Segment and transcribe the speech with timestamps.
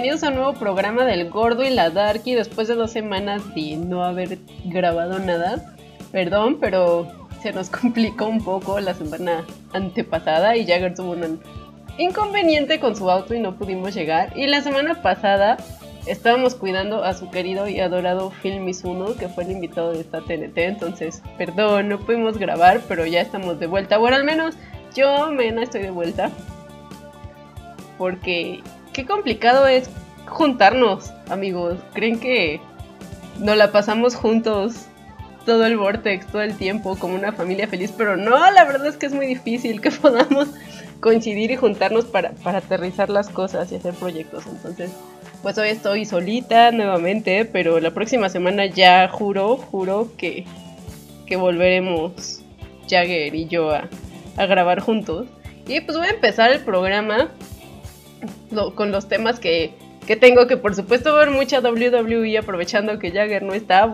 [0.00, 3.76] bienvenidos a un nuevo programa del Gordo y la Darky después de dos semanas de
[3.76, 5.74] no haber grabado nada.
[6.12, 7.10] Perdón, pero
[7.42, 11.40] se nos complicó un poco la semana antepasada y Jagger tuvo un
[11.98, 14.32] inconveniente con su auto y no pudimos llegar.
[14.36, 15.56] Y la semana pasada
[16.06, 20.20] estábamos cuidando a su querido y adorado Phil Mizuno, que fue el invitado de esta
[20.20, 20.58] TNT.
[20.58, 23.98] Entonces, perdón, no pudimos grabar, pero ya estamos de vuelta.
[23.98, 24.54] Bueno, al menos
[24.94, 26.30] yo, Mena, estoy de vuelta.
[27.98, 28.62] Porque
[28.98, 29.88] qué complicado es
[30.26, 31.78] juntarnos, amigos.
[31.94, 32.60] ¿Creen que
[33.38, 34.86] nos la pasamos juntos
[35.46, 37.94] todo el vortex, todo el tiempo, como una familia feliz?
[37.96, 40.48] Pero no, la verdad es que es muy difícil que podamos
[40.98, 44.48] coincidir y juntarnos para, para aterrizar las cosas y hacer proyectos.
[44.48, 44.90] Entonces,
[45.44, 50.44] pues hoy estoy solita nuevamente, pero la próxima semana ya juro, juro que,
[51.24, 52.40] que volveremos
[52.90, 53.88] Jagger y yo a,
[54.36, 55.28] a grabar juntos.
[55.68, 57.28] Y pues voy a empezar el programa
[58.74, 59.72] con los temas que,
[60.06, 63.86] que, tengo, que por supuesto ver mucha WWE aprovechando que Jagger no está.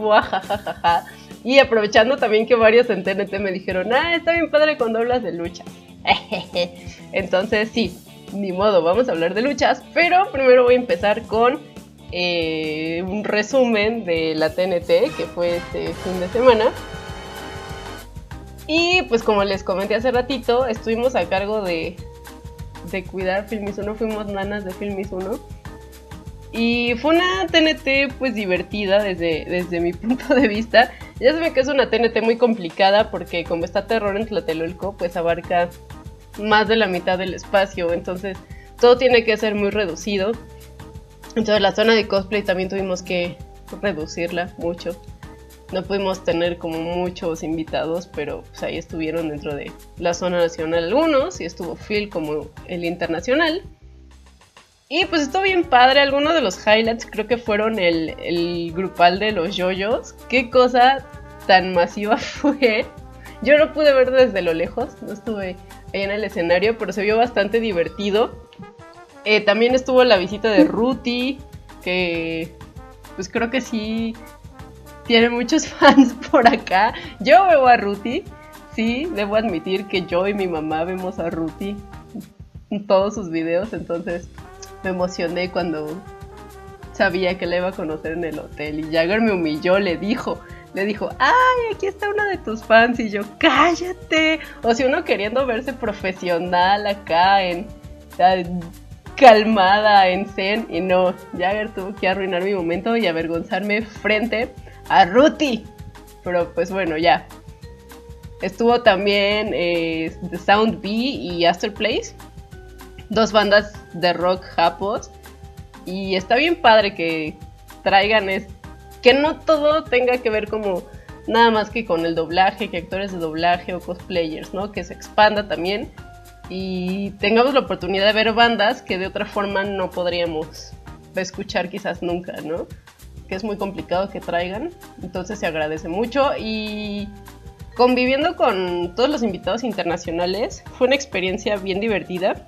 [1.45, 5.23] Y aprovechando también que varios en TNT me dijeron, ah, está bien padre cuando hablas
[5.23, 5.63] de lucha.
[7.13, 7.95] Entonces sí,
[8.33, 11.61] ni modo, vamos a hablar de luchas, pero primero voy a empezar con
[12.13, 16.73] eh, un resumen de la TNT que fue este fin de semana.
[18.67, 21.97] Y pues como les comenté hace ratito, estuvimos a cargo de,
[22.95, 25.39] de cuidar Filmis 1, fuimos nanas de Filmis 1.
[26.53, 30.93] Y fue una TNT pues divertida desde, desde mi punto de vista.
[31.19, 35.17] Ya saben que es una TNT muy complicada porque como está Terror en Tlatelolco, pues
[35.17, 35.69] abarca
[36.41, 38.37] más de la mitad del espacio, entonces
[38.81, 40.33] todo tiene que ser muy reducido.
[41.31, 43.37] Entonces la zona de cosplay también tuvimos que
[43.83, 44.97] reducirla mucho.
[45.75, 50.85] No pudimos tener como muchos invitados, pero pues ahí estuvieron dentro de la zona nacional
[50.85, 53.61] algunos y estuvo Phil como el internacional.
[54.89, 59.19] Y pues estuvo bien padre, algunos de los highlights creo que fueron el, el grupal
[59.19, 60.15] de los yoyos.
[60.29, 61.05] Qué cosa
[61.49, 62.87] tan masiva fue.
[63.43, 65.57] Yo no pude ver desde lo lejos, no estuve
[65.93, 68.49] ahí en el escenario, pero se vio bastante divertido.
[69.25, 71.41] Eh, también estuvo la visita de Ruti,
[71.83, 72.55] que
[73.17, 74.15] pues creo que sí
[75.07, 76.95] tiene muchos fans por acá.
[77.21, 78.25] Yo veo a Ruti,
[78.75, 81.77] sí, debo admitir que yo y mi mamá vemos a Ruti
[82.71, 84.29] en todos sus videos, entonces
[84.83, 86.01] me emocioné cuando
[86.93, 88.81] sabía que la iba a conocer en el hotel.
[88.81, 90.41] Y Jagger me humilló, le dijo,
[90.75, 94.41] le dijo, ay, aquí está una de tus fans y yo, cállate.
[94.63, 97.67] O si uno queriendo verse profesional acá en,
[99.17, 100.67] calmada en Zen.
[100.69, 104.53] Y no, Jagger tuvo que arruinar mi momento y avergonzarme frente
[104.89, 105.65] a Ruti.
[106.23, 107.27] Pero pues bueno, ya.
[108.43, 112.15] Estuvo también eh, The Sound B y Place
[113.09, 115.11] dos bandas de rock japos.
[115.87, 117.37] Y está bien padre que
[117.83, 118.47] traigan es
[119.03, 120.83] que no todo tenga que ver como
[121.27, 124.73] nada más que con el doblaje, que actores de doblaje o cosplayers, ¿no?
[124.73, 125.93] Que se expanda también
[126.49, 130.73] y tengamos la oportunidad de ver bandas que de otra forma no podríamos
[131.15, 132.67] escuchar quizás nunca, ¿no?
[133.29, 134.71] Que es muy complicado que traigan,
[135.03, 137.09] entonces se agradece mucho y
[137.75, 142.47] conviviendo con todos los invitados internacionales fue una experiencia bien divertida.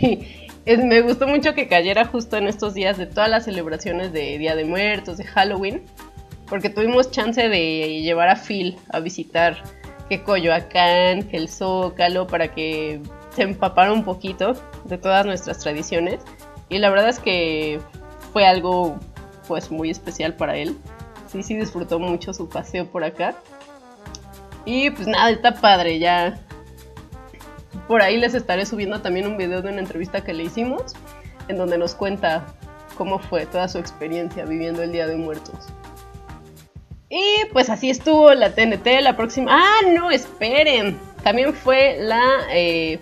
[0.66, 4.54] me gustó mucho que cayera justo en estos días de todas las celebraciones de Día
[4.54, 5.82] de Muertos, de Halloween,
[6.48, 9.62] porque tuvimos chance de llevar a Phil a visitar
[10.08, 13.00] que Coyoacán, que el Zócalo, para que
[13.34, 14.52] se empapara un poquito
[14.84, 16.20] de todas nuestras tradiciones.
[16.68, 17.80] Y la verdad es que
[18.32, 18.98] fue algo
[19.46, 20.76] pues muy especial para él.
[21.26, 23.34] Sí, sí disfrutó mucho su paseo por acá.
[24.64, 26.38] Y pues nada, está padre, ya
[27.88, 30.94] por ahí les estaré subiendo también un video de una entrevista que le hicimos,
[31.48, 32.46] en donde nos cuenta
[32.96, 35.66] cómo fue toda su experiencia viviendo el Día de Muertos.
[37.08, 39.50] Y pues así estuvo la TNT, la próxima...
[39.52, 40.98] Ah, no, esperen.
[41.22, 42.22] También fue la...
[42.50, 42.98] Eh,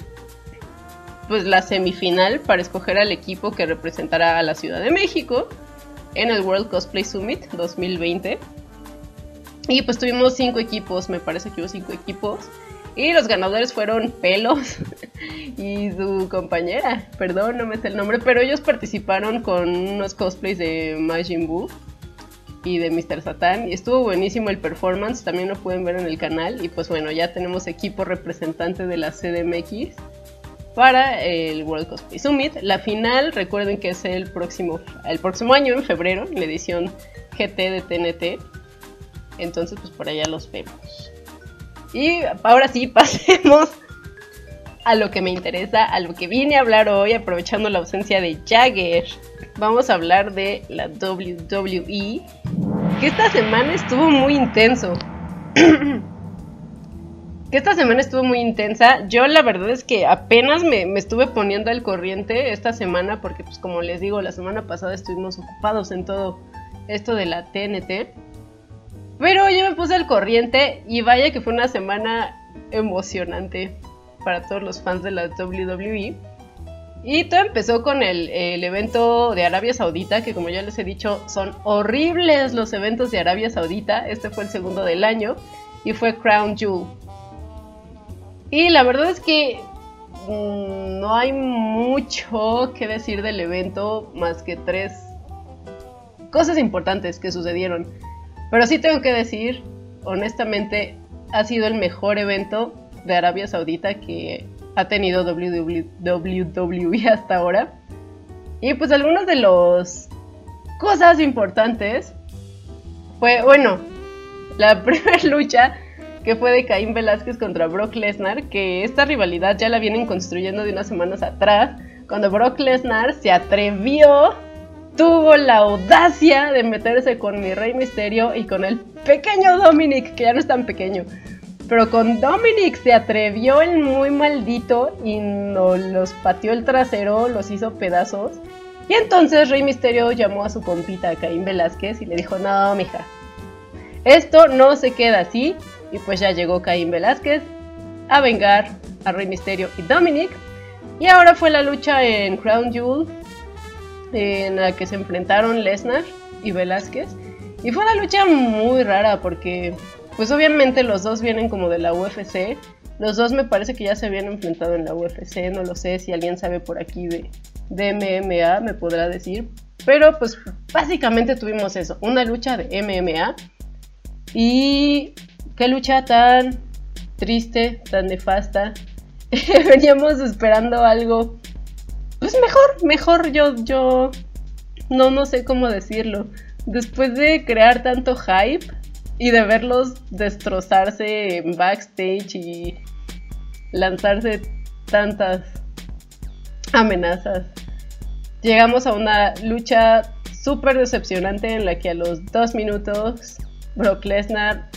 [1.28, 5.48] pues la semifinal para escoger al equipo que representará a la Ciudad de México
[6.14, 8.38] en el World Cosplay Summit 2020.
[9.68, 12.40] Y pues tuvimos cinco equipos, me parece que hubo cinco equipos.
[12.96, 14.78] Y los ganadores fueron Pelos
[15.56, 20.58] y su compañera, perdón, no me sé el nombre, pero ellos participaron con unos cosplays
[20.58, 21.68] de Majin Buu
[22.64, 23.22] y de Mr.
[23.22, 26.88] Satan y estuvo buenísimo el performance, también lo pueden ver en el canal y pues
[26.88, 29.94] bueno, ya tenemos equipo representante de la CDMX
[30.80, 32.54] para el World Cosplay Summit.
[32.62, 36.86] La final, recuerden que es el próximo, el próximo año, en febrero, la edición
[37.36, 38.42] GT de TNT.
[39.36, 41.12] Entonces, pues por allá los vemos.
[41.92, 43.68] Y ahora sí, pasemos
[44.86, 48.22] a lo que me interesa, a lo que vine a hablar hoy, aprovechando la ausencia
[48.22, 49.04] de Jagger.
[49.58, 52.22] vamos a hablar de la WWE,
[53.00, 54.94] que esta semana estuvo muy intenso.
[57.50, 59.06] que esta semana estuvo muy intensa.
[59.08, 63.58] Yo la verdad es que apenas me, estuve poniendo al corriente esta semana, porque pues
[63.58, 66.38] como les digo, la semana pasada estuvimos ocupados en todo
[66.86, 68.14] esto de la TNT.
[69.18, 72.36] Pero yo me puse al corriente y vaya que fue una semana
[72.70, 73.76] emocionante
[74.24, 76.14] para todos los fans de la WWE.
[77.02, 80.84] Y todo empezó con el, el, evento de Arabia Saudita, que como ya les he
[80.84, 84.06] dicho, son horribles los eventos de Arabia Saudita.
[84.06, 85.36] Este fue el segundo del año
[85.84, 86.86] y fue Crown Jewel.
[88.50, 89.60] Y la verdad es que
[90.28, 94.92] mm, no hay mucho que decir del evento más que tres
[96.30, 97.86] cosas importantes que sucedieron.
[98.50, 99.62] Pero sí tengo que decir,
[100.04, 100.96] honestamente,
[101.32, 102.74] ha sido el mejor evento
[103.04, 107.74] de Arabia Saudita que ha tenido WWE hasta ahora.
[108.60, 110.08] Y pues algunas de las
[110.78, 112.12] cosas importantes
[113.18, 113.78] fue, bueno,
[114.58, 115.76] la primera lucha
[116.24, 120.64] que fue de Caín Velázquez contra Brock Lesnar, que esta rivalidad ya la vienen construyendo
[120.64, 124.34] de unas semanas atrás, cuando Brock Lesnar se atrevió,
[124.96, 130.24] tuvo la audacia de meterse con mi Rey Misterio y con el pequeño Dominic, que
[130.24, 131.04] ya no es tan pequeño.
[131.68, 137.50] Pero con Dominic se atrevió el muy maldito y no, los pateó el trasero, los
[137.50, 138.32] hizo pedazos.
[138.88, 143.06] Y entonces Rey Misterio llamó a su compita Caín Velázquez y le dijo, no, mija,
[144.04, 145.54] esto no se queda así,
[145.92, 147.42] y pues ya llegó Caín Velázquez
[148.08, 148.68] a vengar
[149.04, 150.30] a Rey Misterio y Dominic.
[150.98, 153.06] Y ahora fue la lucha en Crown Jewel
[154.12, 156.04] en la que se enfrentaron Lesnar
[156.42, 157.08] y Velázquez.
[157.62, 159.74] Y fue una lucha muy rara porque
[160.16, 162.56] pues obviamente los dos vienen como de la UFC.
[162.98, 165.50] Los dos me parece que ya se habían enfrentado en la UFC.
[165.52, 167.30] No lo sé si alguien sabe por aquí de,
[167.70, 169.48] de MMA, me podrá decir.
[169.86, 170.36] Pero pues
[170.72, 173.36] básicamente tuvimos eso, una lucha de MMA.
[174.34, 175.14] Y
[175.56, 176.58] qué lucha tan
[177.16, 178.72] triste, tan nefasta.
[179.68, 181.38] Veníamos esperando algo,
[182.18, 184.10] pues mejor, mejor yo, yo,
[184.88, 186.26] no, no sé cómo decirlo.
[186.66, 188.66] Después de crear tanto hype
[189.18, 192.78] y de verlos destrozarse en backstage y
[193.72, 194.42] lanzarse
[194.86, 195.42] tantas
[196.72, 197.46] amenazas,
[198.42, 200.02] llegamos a una lucha
[200.42, 203.36] súper decepcionante en la que a los dos minutos
[203.76, 204.70] Brock Lesnar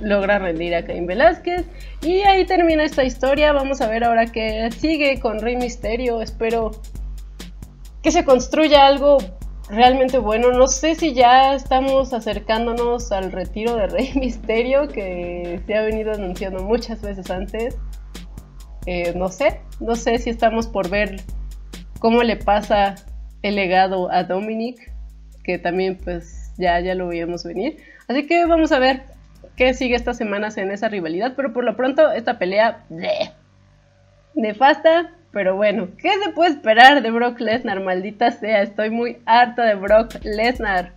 [0.00, 1.64] logra rendir a Caín Velázquez.
[2.02, 3.52] Y ahí termina esta historia.
[3.52, 6.22] Vamos a ver ahora qué sigue con Rey Misterio.
[6.22, 6.70] Espero
[8.02, 9.18] que se construya algo
[9.68, 10.50] realmente bueno.
[10.52, 16.12] No sé si ya estamos acercándonos al retiro de Rey Misterio, que se ha venido
[16.12, 17.76] anunciando muchas veces antes.
[18.86, 21.20] Eh, no sé, no sé si estamos por ver
[21.98, 22.94] cómo le pasa
[23.42, 24.92] el legado a Dominic,
[25.44, 27.76] que también pues ya, ya lo veíamos venir.
[28.08, 29.04] Así que vamos a ver
[29.60, 33.30] qué sigue estas semanas en esa rivalidad, pero por lo pronto esta pelea bleh,
[34.34, 37.80] nefasta, pero bueno, ¿qué se puede esperar de Brock Lesnar?
[37.80, 40.94] Maldita sea, estoy muy harta de Brock Lesnar.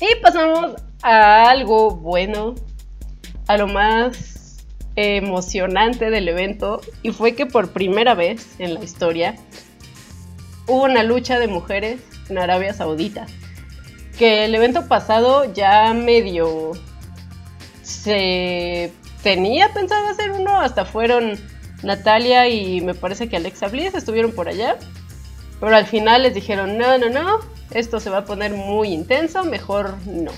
[0.00, 2.54] Y pasamos a algo bueno,
[3.48, 9.34] a lo más emocionante del evento, y fue que por primera vez en la historia
[10.66, 12.00] hubo una lucha de mujeres
[12.30, 13.26] en Arabia Saudita.
[14.18, 16.72] Que el evento pasado ya medio
[17.86, 21.38] se tenía pensado hacer uno, hasta fueron
[21.84, 24.76] Natalia y me parece que Alexa Bliss estuvieron por allá,
[25.60, 27.38] pero al final les dijeron, no, no, no,
[27.70, 30.32] esto se va a poner muy intenso, mejor no.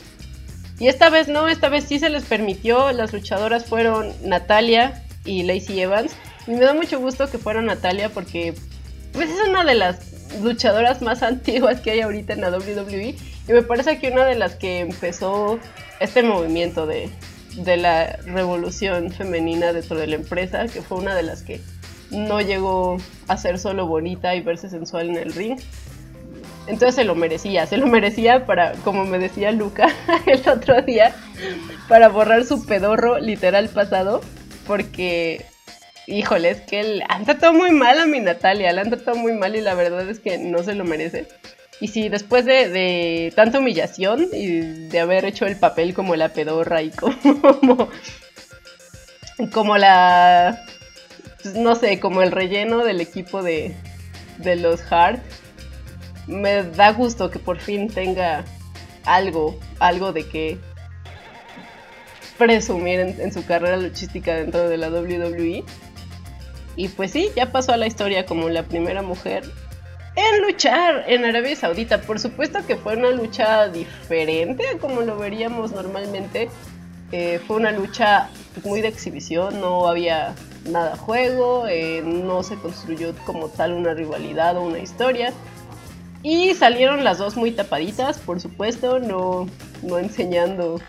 [0.79, 5.43] Y esta vez no, esta vez sí se les permitió, las luchadoras fueron Natalia y
[5.43, 6.13] Lacey Evans,
[6.47, 8.55] y me da mucho gusto que fueron Natalia porque
[9.15, 10.01] pues es una de las
[10.43, 13.17] luchadoras más antiguas que hay ahorita en la WWE
[13.49, 15.59] y me parece que una de las que empezó
[15.99, 17.11] este movimiento de,
[17.57, 21.61] de la revolución femenina dentro de la empresa, que fue una de las que
[22.11, 25.59] no llegó a ser solo bonita y verse sensual en el ring.
[26.67, 29.89] Entonces se lo merecía, se lo merecía para, como me decía Luca
[30.27, 31.15] el otro día,
[31.89, 34.21] para borrar su pedorro literal pasado,
[34.67, 35.47] porque,
[36.07, 39.33] híjole, es que le han tratado muy mal a mi Natalia, la han tratado muy
[39.33, 41.27] mal y la verdad es que no se lo merece.
[41.81, 46.83] Y si después de, tanta humillación y de haber hecho el papel como la pedorra
[46.83, 47.89] y como,
[49.53, 50.65] como la,
[51.43, 53.77] pues, no sé, como el relleno del equipo de,
[54.39, 55.21] de los Hard,
[56.27, 58.45] me da gusto que por fin tenga
[59.05, 60.59] algo, algo de que
[62.37, 65.65] presumir en, en, su carrera luchística dentro de la WWE.
[66.77, 69.45] Y pues sí, ya pasó a la historia como la primera mujer
[70.19, 72.01] en luchar en Arabia Saudita.
[72.01, 76.49] Por supuesto que fue una lucha diferente a como lo veríamos normalmente.
[77.13, 78.29] Eh, fue una lucha
[78.65, 80.35] muy de exhibición, no había
[80.67, 85.33] nada juego, eh, no se construyó como tal una rivalidad o una historia.
[86.23, 89.47] Y salieron las dos muy tapaditas, por supuesto, no,
[89.83, 90.81] no enseñando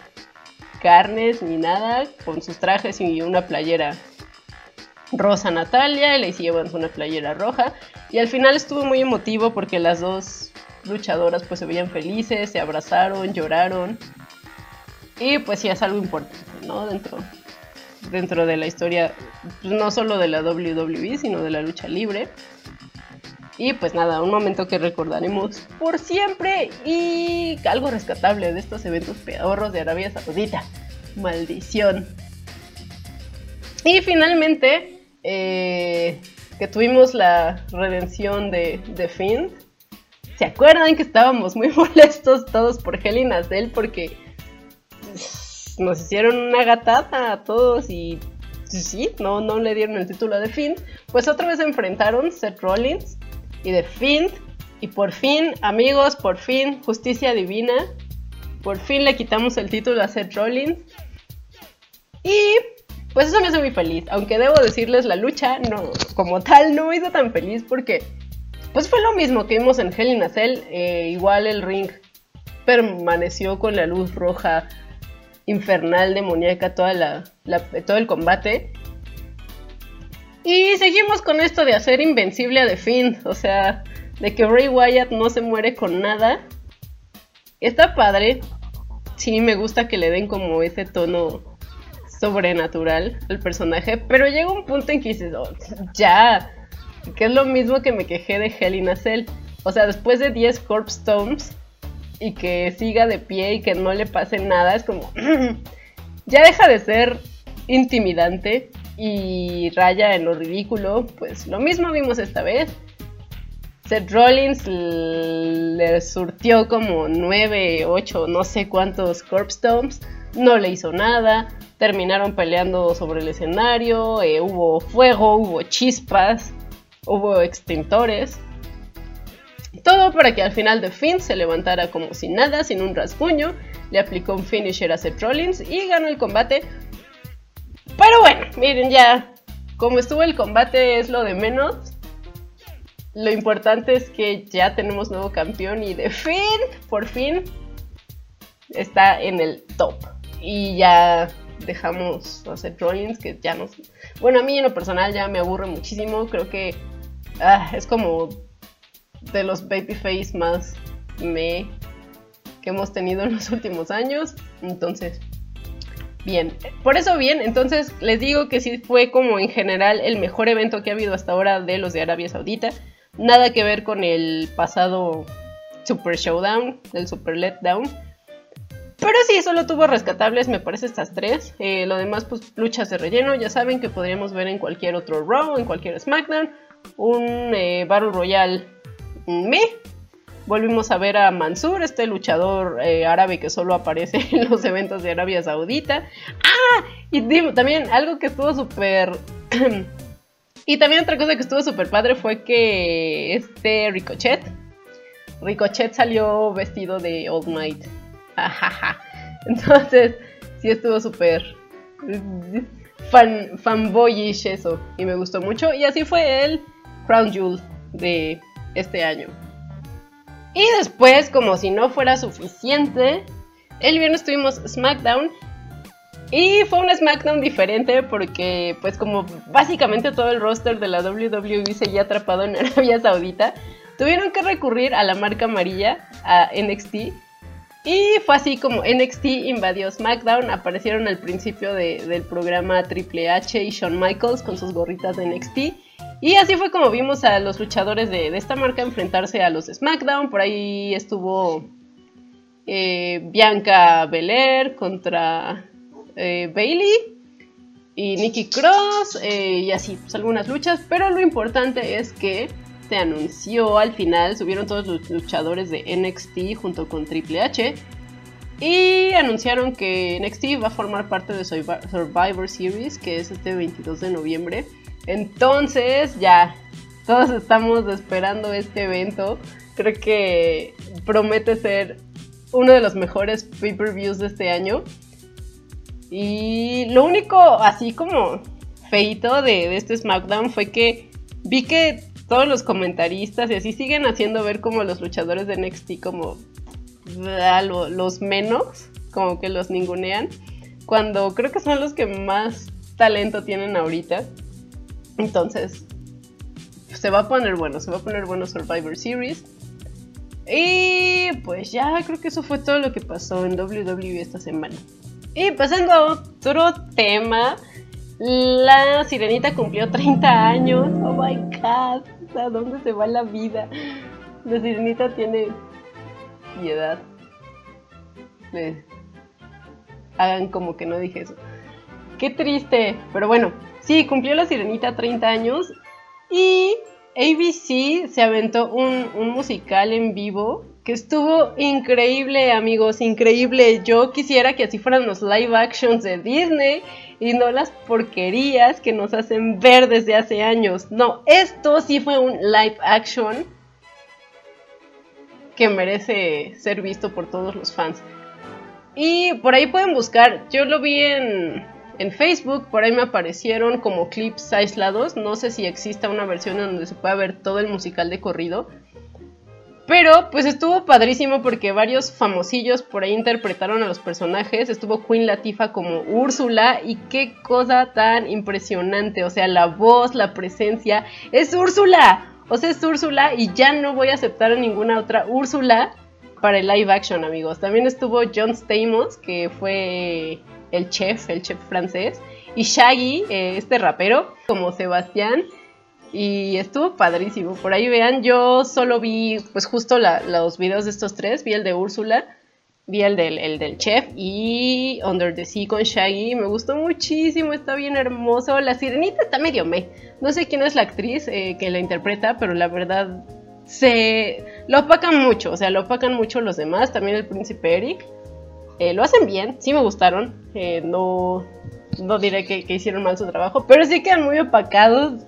[0.81, 3.95] carnes ni nada, con sus trajes y una playera
[5.11, 7.73] rosa Natalia, y le hicieron una playera roja.
[8.09, 10.51] Y al final estuvo muy emotivo porque las dos
[10.83, 13.97] luchadoras pues se veían felices, se abrazaron, lloraron.
[15.19, 16.87] Y pues sí es algo importante, ¿no?
[16.87, 17.17] Dentro,
[18.11, 19.13] dentro de la historia,
[19.61, 22.29] pues, no solo de la WWE, sino de la lucha libre.
[23.57, 29.17] Y pues nada, un momento que recordaremos por siempre y algo rescatable de estos eventos
[29.17, 30.63] pedorros de Arabia Saudita.
[31.17, 32.07] Maldición.
[33.83, 36.21] Y finalmente, eh,
[36.57, 39.51] que tuvimos la redención de, de Finn.
[40.37, 43.31] ¿Se acuerdan que estábamos muy molestos todos por Hell in
[43.73, 44.17] Porque
[45.77, 48.19] nos hicieron una gatada a todos y
[48.65, 50.75] sí, no, no le dieron el título de Finn.
[51.11, 53.17] Pues otra vez enfrentaron Seth Rollins
[53.63, 54.29] y de Finn.
[54.81, 57.73] Y por fin, amigos, por fin, justicia divina.
[58.63, 60.79] Por fin le quitamos el título a Seth Rollins.
[62.23, 62.55] Y
[63.13, 64.05] pues eso me hace muy feliz.
[64.11, 68.03] Aunque debo decirles, la lucha no, como tal no me hizo tan feliz porque
[68.73, 70.59] pues fue lo mismo que vimos en Hell in a Cell.
[70.69, 71.89] Eh, igual el ring
[72.65, 74.67] permaneció con la luz roja
[75.47, 77.23] infernal, demoníaca, toda la,
[77.85, 78.71] todo el combate.
[80.43, 83.83] Y seguimos con esto de hacer invencible a The Fiend, o sea,
[84.19, 86.45] de que Bray Wyatt no se muere con nada.
[87.59, 88.41] Está padre.
[89.15, 91.48] Sí, me gusta que le den como ese tono
[92.19, 95.49] sobrenatural al personaje, pero llega un punto en que dices, oh,
[95.93, 96.51] ya,
[97.15, 99.25] que es lo mismo que me quejé de Hell in Cell.
[99.63, 101.55] O sea, después de 10 Corpse Stones
[102.19, 105.11] y que siga de pie y que no le pase nada, es como,
[106.25, 107.19] ya deja de ser
[107.67, 112.69] intimidante y raya en lo ridículo, pues lo mismo vimos esta vez.
[113.87, 120.01] Seth Rollins le surtió como 9, 8, no sé cuántos Corpstones,
[120.35, 126.53] no le hizo nada, terminaron peleando sobre el escenario, eh, hubo fuego, hubo chispas,
[127.05, 128.39] hubo extintores.
[129.83, 133.53] Todo para que al final de Finn se levantara como si nada, sin un rasguño,
[133.91, 136.63] le aplicó un finisher a Seth Rollins y ganó el combate
[137.99, 139.33] pero bueno, miren ya,
[139.75, 141.75] como estuvo el combate es lo de menos.
[143.13, 147.43] Lo importante es que ya tenemos nuevo campeón y de fin, por fin,
[148.69, 149.95] está en el top.
[150.41, 151.29] Y ya
[151.65, 153.71] dejamos Seth Rollins, que ya nos...
[154.19, 156.27] Bueno, a mí en lo personal ya me aburre muchísimo.
[156.27, 156.75] Creo que
[157.41, 158.29] ah, es como
[159.33, 160.75] de los babyface más
[161.21, 161.69] me
[162.61, 164.35] que hemos tenido en los últimos años.
[164.61, 165.19] Entonces,
[166.25, 166.53] bien.
[166.83, 170.83] Por eso bien, entonces les digo que sí fue como en general el mejor evento
[170.83, 172.69] que ha habido hasta ahora de los de Arabia Saudita.
[173.17, 175.25] Nada que ver con el pasado
[175.83, 177.83] Super Showdown, el Super Letdown.
[178.99, 181.55] Pero sí, solo tuvo rescatables, me parece, estas tres.
[181.59, 183.35] Eh, lo demás, pues luchas de relleno.
[183.35, 186.51] Ya saben que podríamos ver en cualquier otro Raw, en cualquier SmackDown.
[186.97, 188.67] Un eh, Battle Royale
[189.27, 189.61] me
[190.49, 195.03] Volvimos a ver a Mansur, este luchador eh, árabe que solo aparece en los eventos
[195.03, 196.09] de Arabia Saudita.
[196.43, 196.85] ¡Ah!
[197.11, 197.21] Y
[197.53, 199.11] también algo que estuvo súper...
[200.65, 204.41] y también otra cosa que estuvo súper padre fue que este Ricochet,
[205.39, 207.85] Ricochet salió vestido de Old Knight.
[209.45, 210.15] Entonces,
[210.61, 211.43] sí estuvo súper
[213.09, 214.79] fan, fanboyish eso.
[214.97, 215.73] Y me gustó mucho.
[215.73, 216.61] Y así fue el
[217.07, 217.59] Crown Jewel
[217.93, 218.39] de
[218.75, 219.27] este año.
[220.53, 223.23] Y después, como si no fuera suficiente,
[223.79, 225.29] el viernes tuvimos SmackDown.
[226.31, 231.73] Y fue un SmackDown diferente porque, pues como básicamente todo el roster de la WWE
[231.73, 233.55] se había atrapado en Arabia Saudita,
[233.97, 237.13] tuvieron que recurrir a la marca amarilla, a NXT.
[237.89, 243.71] Y fue así como NXT invadió SmackDown, aparecieron al principio del programa Triple H y
[243.71, 245.57] Shawn Michaels con sus gorritas de NXT.
[246.21, 250.29] Y así fue como vimos a los luchadores de, esta marca enfrentarse a los SmackDown.
[250.29, 251.67] Por ahí estuvo
[252.67, 255.65] eh, Bianca Belair contra
[256.15, 256.93] eh, Bailey
[257.95, 260.85] y Nikki Cross eh, y así, pues algunas luchas.
[260.87, 262.49] Pero lo importante es que
[262.97, 267.75] anunció al final, subieron todos los luchadores de NXT junto con Triple H.
[268.59, 274.01] Y anunciaron que NXT va a formar parte de Survivor Series, que es este 22
[274.01, 274.65] de noviembre.
[275.07, 276.55] Entonces ya
[277.05, 279.39] todos estamos esperando este evento.
[279.75, 280.73] Creo que
[281.05, 281.97] promete ser
[282.51, 284.83] uno de los mejores pay-per-views de este año.
[286.11, 288.41] Y lo único así como
[288.89, 291.09] feito de, de este SmackDown fue que
[291.43, 296.01] vi que todos los comentaristas y así siguen haciendo ver como los luchadores de NXT
[296.01, 296.37] como
[297.17, 300.29] los menos, como que los ningunean,
[300.85, 304.23] cuando creo que son los que más talento tienen ahorita.
[305.17, 305.85] Entonces,
[306.93, 309.43] se va a poner bueno, se va a poner bueno Survivor Series.
[310.51, 314.75] Y pues ya creo que eso fue todo lo que pasó en WWE esta semana.
[315.35, 317.55] Y pasando a otro tema,
[318.17, 320.87] la sirenita cumplió 30 años.
[321.03, 322.03] Oh my god,
[322.35, 323.69] ¿a dónde se va la vida?
[324.45, 325.47] La sirenita tiene
[326.59, 326.99] piedad.
[330.17, 331.35] Hagan como que no dije eso.
[332.17, 332.95] Qué triste.
[333.13, 335.71] Pero bueno, sí, cumplió la sirenita 30 años.
[336.29, 336.75] Y
[337.15, 343.81] ABC se aventó un, musical en vivo que estuvo increíble, amigos, increíble.
[343.85, 346.81] Yo quisiera que así fueran los live actions de Disney
[347.19, 350.89] y no las porquerías que nos hacen ver desde hace años.
[350.89, 353.45] No, esto sí fue un live action
[355.55, 358.01] que merece ser visto por todos los fans.
[358.95, 361.67] Y por ahí pueden buscar, yo lo vi en,
[361.99, 365.15] en Facebook, por ahí me aparecieron como clips aislados.
[365.15, 368.69] No sé si exista una versión donde se pueda ver todo el musical de corrido.
[369.89, 374.69] Pero pues estuvo padrísimo porque varios famosillos por ahí interpretaron a los personajes.
[374.69, 379.23] Estuvo Queen Latifa como Úrsula y qué cosa tan impresionante.
[379.23, 381.07] O sea, la voz, la presencia.
[381.31, 382.27] Es Úrsula.
[382.49, 385.95] O sea, es Úrsula y ya no voy a aceptar a ninguna otra Úrsula
[386.39, 387.59] para el live action, amigos.
[387.59, 390.37] También estuvo John Stamos, que fue
[390.71, 392.21] el chef, el chef francés,
[392.55, 395.45] y Shaggy, eh, este rapero, como Sebastián.
[396.11, 397.53] Y estuvo padrísimo.
[397.53, 401.43] Por ahí vean, yo solo vi, pues justo los videos de estos tres.
[401.43, 402.25] Vi el de Úrsula,
[402.87, 406.35] vi el del, el del chef y Under the Sea con Shaggy.
[406.35, 408.59] Me gustó muchísimo, está bien hermoso.
[408.59, 409.89] La sirenita está medio me.
[410.21, 413.23] No sé quién es la actriz eh, que la interpreta, pero la verdad
[413.65, 415.51] se lo opacan mucho.
[415.51, 416.91] O sea, lo opacan mucho los demás.
[416.91, 418.05] También el príncipe Eric.
[418.79, 420.49] Eh, lo hacen bien, sí me gustaron.
[420.55, 421.45] Eh, no,
[422.01, 425.25] no diré que, hicieron mal su trabajo, pero sí quedan muy opacados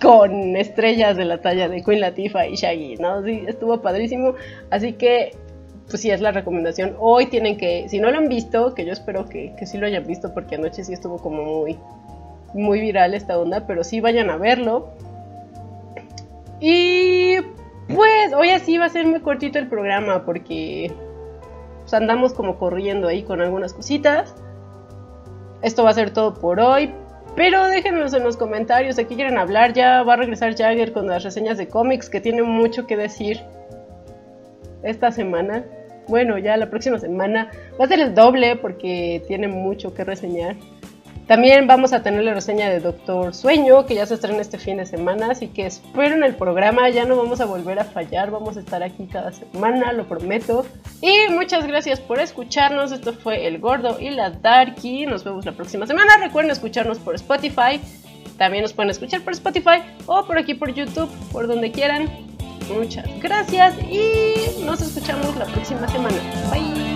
[0.00, 3.22] con estrellas de la talla de Queen Latifah y Shaggy, ¿no?
[3.24, 4.34] Sí, estuvo padrísimo.
[4.70, 5.36] Así que,
[5.88, 6.96] pues sí, es la recomendación.
[6.98, 9.86] Hoy tienen que, si no lo han visto, que yo espero que, que sí lo
[9.86, 11.78] hayan visto, porque anoche sí estuvo como muy,
[12.54, 14.90] muy viral esta onda, pero sí vayan a verlo.
[16.60, 17.36] Y
[17.88, 20.92] pues hoy así va a ser muy cortito el programa, porque
[21.80, 24.34] pues, andamos como corriendo ahí con algunas cositas.
[25.62, 26.92] Esto va a ser todo por hoy.
[27.34, 29.72] Pero déjenos en los comentarios de qué quieren hablar.
[29.72, 33.40] Ya va a regresar Jagger con las reseñas de cómics que tiene mucho que decir
[34.82, 35.64] esta semana.
[36.08, 40.56] Bueno, ya la próxima semana va a ser el doble porque tiene mucho que reseñar.
[41.32, 44.76] También vamos a tener la reseña de Doctor Sueño, que ya se estrena este fin
[44.76, 48.58] de semana, así que esperen el programa, ya no vamos a volver a fallar, vamos
[48.58, 50.66] a estar aquí cada semana, lo prometo.
[51.00, 55.52] Y muchas gracias por escucharnos, esto fue El Gordo y la Darky, nos vemos la
[55.52, 57.80] próxima semana, recuerden escucharnos por Spotify,
[58.36, 62.10] también nos pueden escuchar por Spotify o por aquí por YouTube, por donde quieran.
[62.70, 66.18] Muchas gracias y nos escuchamos la próxima semana.
[66.52, 66.91] Bye.